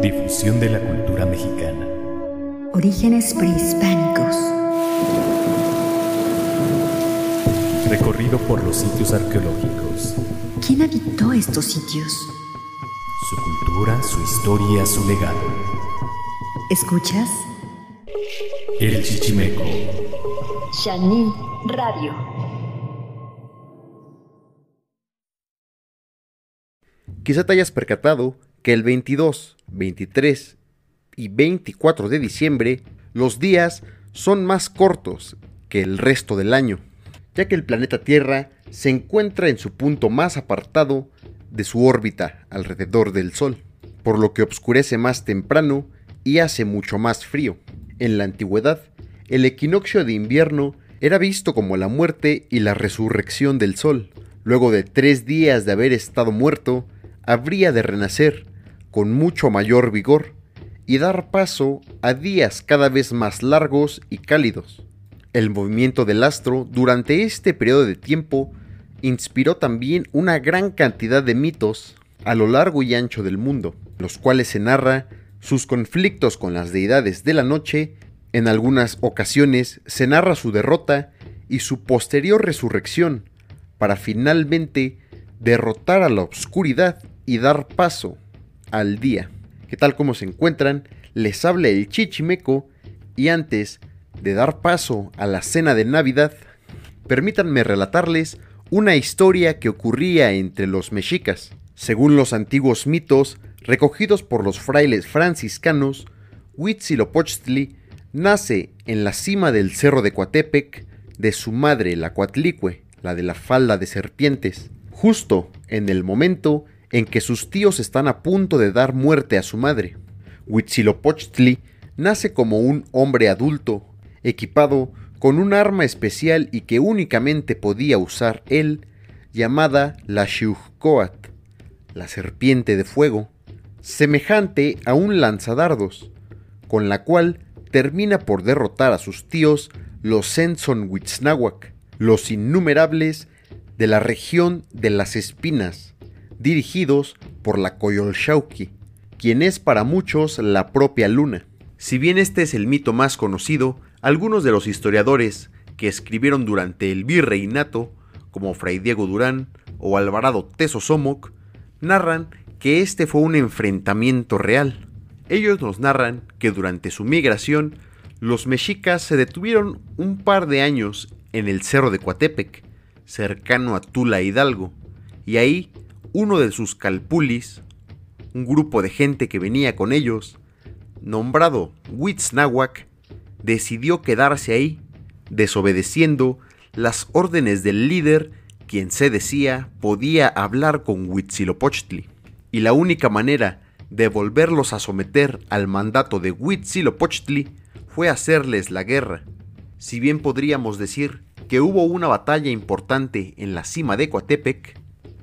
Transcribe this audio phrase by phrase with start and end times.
[0.00, 1.84] Difusión de la cultura mexicana.
[2.72, 4.36] Orígenes prehispánicos.
[7.90, 10.14] Recorrido por los sitios arqueológicos.
[10.64, 12.12] ¿Quién habitó estos sitios?
[13.28, 15.40] Su cultura, su historia, su legado.
[16.70, 17.28] ¿Escuchas?
[18.78, 19.64] El Chichimeco.
[20.84, 21.32] Shani
[21.66, 22.14] Radio.
[27.24, 30.56] Quizá te hayas percatado que el 22, 23
[31.16, 32.82] y 24 de diciembre
[33.12, 33.82] los días
[34.12, 35.36] son más cortos
[35.68, 36.78] que el resto del año,
[37.34, 41.10] ya que el planeta Tierra se encuentra en su punto más apartado
[41.50, 43.58] de su órbita alrededor del Sol,
[44.02, 45.86] por lo que oscurece más temprano
[46.24, 47.58] y hace mucho más frío.
[47.98, 48.82] En la antigüedad,
[49.28, 54.10] el equinoccio de invierno era visto como la muerte y la resurrección del Sol.
[54.44, 56.86] Luego de tres días de haber estado muerto,
[57.22, 58.46] habría de renacer
[58.98, 60.34] con mucho mayor vigor
[60.84, 64.84] y dar paso a días cada vez más largos y cálidos.
[65.32, 68.50] El movimiento del astro durante este periodo de tiempo
[69.00, 74.18] inspiró también una gran cantidad de mitos a lo largo y ancho del mundo, los
[74.18, 75.06] cuales se narra
[75.38, 77.94] sus conflictos con las deidades de la noche,
[78.32, 81.12] en algunas ocasiones se narra su derrota
[81.48, 83.30] y su posterior resurrección,
[83.78, 84.98] para finalmente
[85.38, 88.18] derrotar a la oscuridad y dar paso
[88.70, 89.30] al día.
[89.68, 90.88] ¿Qué tal como se encuentran?
[91.14, 92.68] Les habla el Chichimeco
[93.16, 93.80] y antes
[94.22, 96.32] de dar paso a la cena de Navidad,
[97.06, 98.38] permítanme relatarles
[98.70, 101.52] una historia que ocurría entre los mexicas.
[101.74, 106.06] Según los antiguos mitos recogidos por los frailes franciscanos,
[106.56, 107.76] Huitzilopochtli
[108.12, 110.86] nace en la cima del cerro de Coatepec
[111.18, 116.64] de su madre, la Coatlicue, la de la falda de serpientes, justo en el momento
[116.92, 119.96] en que sus tíos están a punto de dar muerte a su madre.
[120.46, 121.58] Huitzilopochtli
[121.96, 123.84] nace como un hombre adulto,
[124.22, 128.86] equipado con un arma especial y que únicamente podía usar él,
[129.32, 131.28] llamada la Xiuhcoat,
[131.94, 133.28] la serpiente de fuego,
[133.80, 136.10] semejante a un lanzadardos,
[136.68, 137.40] con la cual
[137.70, 139.70] termina por derrotar a sus tíos
[140.02, 140.90] los Senson
[141.98, 143.28] los innumerables
[143.76, 145.94] de la región de las espinas,
[146.38, 148.70] dirigidos por la Coyolxauhqui,
[149.18, 151.44] quien es para muchos la propia luna.
[151.76, 156.92] Si bien este es el mito más conocido, algunos de los historiadores que escribieron durante
[156.92, 157.92] el virreinato,
[158.30, 159.48] como Fray Diego Durán
[159.78, 161.32] o Alvarado Teso Somoc,
[161.80, 162.28] narran
[162.58, 164.88] que este fue un enfrentamiento real.
[165.28, 167.76] Ellos nos narran que durante su migración,
[168.20, 172.64] los mexicas se detuvieron un par de años en el cerro de Coatepec,
[173.04, 174.72] cercano a Tula Hidalgo,
[175.24, 175.70] y ahí
[176.12, 177.62] uno de sus calpulis,
[178.34, 180.38] un grupo de gente que venía con ellos,
[181.00, 182.86] nombrado Huitznahuac,
[183.42, 184.80] decidió quedarse ahí,
[185.30, 186.38] desobedeciendo
[186.74, 188.30] las órdenes del líder,
[188.66, 192.06] quien se decía podía hablar con Huitzilopochtli.
[192.50, 197.48] Y la única manera de volverlos a someter al mandato de Huitzilopochtli
[197.86, 199.24] fue hacerles la guerra.
[199.78, 204.78] Si bien podríamos decir que hubo una batalla importante en la cima de Coatepec,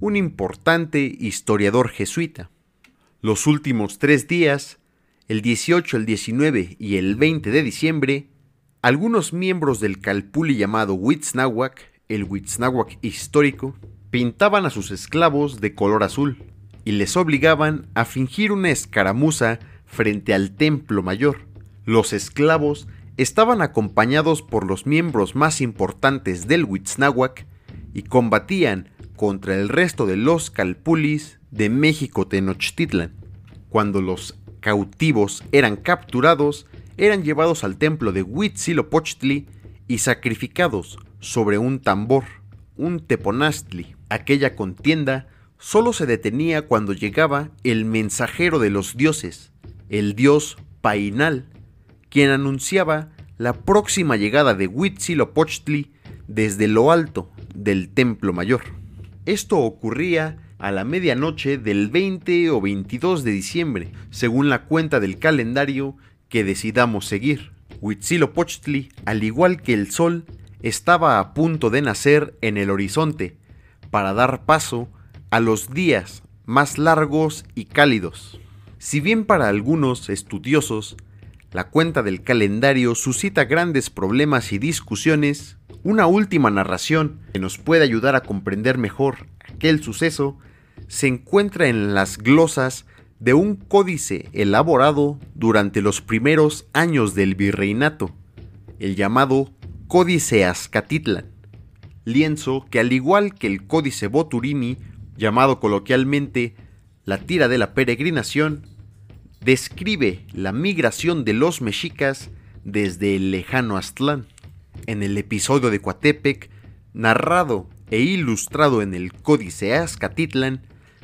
[0.00, 2.50] un importante historiador jesuita.
[3.20, 4.78] Los últimos tres días,
[5.26, 8.28] el 18, el 19 y el 20 de diciembre,
[8.80, 13.74] algunos miembros del calpuli llamado Huitznahuac, el Huitznahuac histórico,
[14.10, 16.44] pintaban a sus esclavos de color azul
[16.84, 21.40] y les obligaban a fingir una escaramuza frente al templo mayor.
[21.84, 22.86] Los esclavos
[23.16, 27.46] estaban acompañados por los miembros más importantes del Huitznahuac
[27.92, 33.12] y combatían contra el resto de los calpulis de México Tenochtitlan.
[33.68, 36.66] Cuando los cautivos eran capturados,
[36.96, 39.46] eran llevados al templo de Huitzilopochtli
[39.88, 42.24] y sacrificados sobre un tambor,
[42.76, 43.96] un teponastli.
[44.08, 45.26] Aquella contienda
[45.58, 49.52] solo se detenía cuando llegaba el mensajero de los dioses,
[49.88, 51.46] el dios Painal,
[52.08, 55.90] quien anunciaba la próxima llegada de Huitzilopochtli
[56.28, 58.77] desde lo alto del templo mayor.
[59.28, 65.18] Esto ocurría a la medianoche del 20 o 22 de diciembre, según la cuenta del
[65.18, 65.98] calendario
[66.30, 67.52] que decidamos seguir.
[67.82, 70.24] Huitzilopochtli, al igual que el sol,
[70.62, 73.36] estaba a punto de nacer en el horizonte
[73.90, 74.88] para dar paso
[75.28, 78.40] a los días más largos y cálidos.
[78.78, 80.96] Si bien para algunos estudiosos
[81.50, 87.84] la cuenta del calendario suscita grandes problemas y discusiones, una última narración que nos puede
[87.84, 90.38] ayudar a comprender mejor aquel suceso
[90.88, 92.86] se encuentra en las glosas
[93.18, 98.14] de un códice elaborado durante los primeros años del virreinato,
[98.78, 99.50] el llamado
[99.88, 101.26] Códice Azcatitlan,
[102.04, 104.76] lienzo que al igual que el Códice Boturini,
[105.16, 106.54] llamado coloquialmente
[107.04, 108.66] la tira de la peregrinación,
[109.40, 112.30] describe la migración de los mexicas
[112.64, 114.26] desde el lejano Aztlán.
[114.86, 116.50] En el episodio de Coatepec,
[116.92, 120.62] narrado e ilustrado en el Códice Azcatitlan,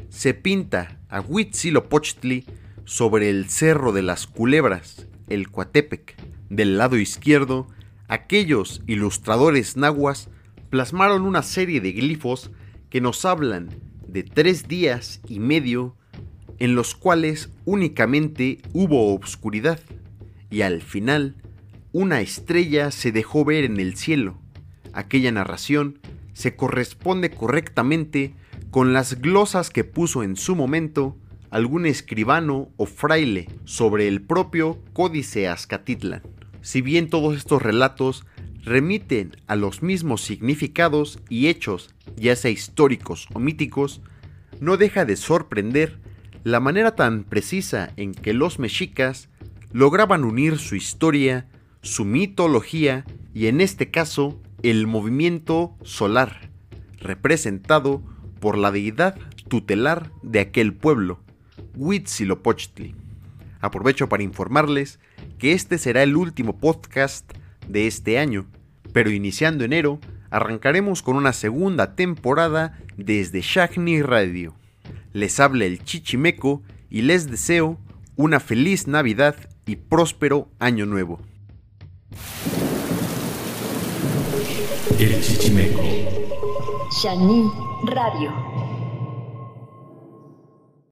[0.09, 2.45] se pinta a Huitzilopochtli
[2.85, 6.17] sobre el Cerro de las Culebras, el Coatepec.
[6.51, 7.69] Del lado izquierdo
[8.09, 10.29] aquellos ilustradores nahuas
[10.71, 12.51] plasmaron una serie de glifos
[12.91, 13.71] que nos hablan
[14.07, 15.97] de tres días y medio
[16.59, 19.81] en los cuales únicamente hubo obscuridad
[20.51, 21.37] y al final
[21.93, 24.39] una estrella se dejó ver en el cielo.
[24.93, 25.99] Aquella narración
[26.33, 28.35] se corresponde correctamente
[28.71, 31.17] con las glosas que puso en su momento
[31.51, 36.23] algún escribano o fraile sobre el propio Códice Azcatitlan.
[36.63, 38.27] Si bien todos estos relatos
[38.65, 44.01] remiten a los mismos significados y hechos, ya sea históricos o míticos,
[44.61, 46.01] no deja de sorprender
[46.45, 49.31] la manera tan precisa en que los mexicas
[49.73, 51.49] lograban unir su historia,
[51.81, 56.51] su mitología y en este caso el movimiento solar,
[56.99, 58.03] representado
[58.41, 59.19] por la deidad
[59.49, 61.21] tutelar de aquel pueblo,
[61.77, 62.95] Huitzilopochtli.
[63.61, 65.01] Aprovecho para informarles
[65.39, 67.33] que este será el último podcast
[67.67, 68.47] de este año,
[68.93, 69.99] pero iniciando enero
[70.29, 74.55] arrancaremos con una segunda temporada desde Shagni Radio.
[75.15, 77.79] Les habla el Chichimeco y les deseo
[78.17, 81.21] una feliz Navidad y próspero Año Nuevo.
[84.99, 85.83] El Chichimeco.
[87.01, 87.49] Shani
[87.85, 88.64] Radio.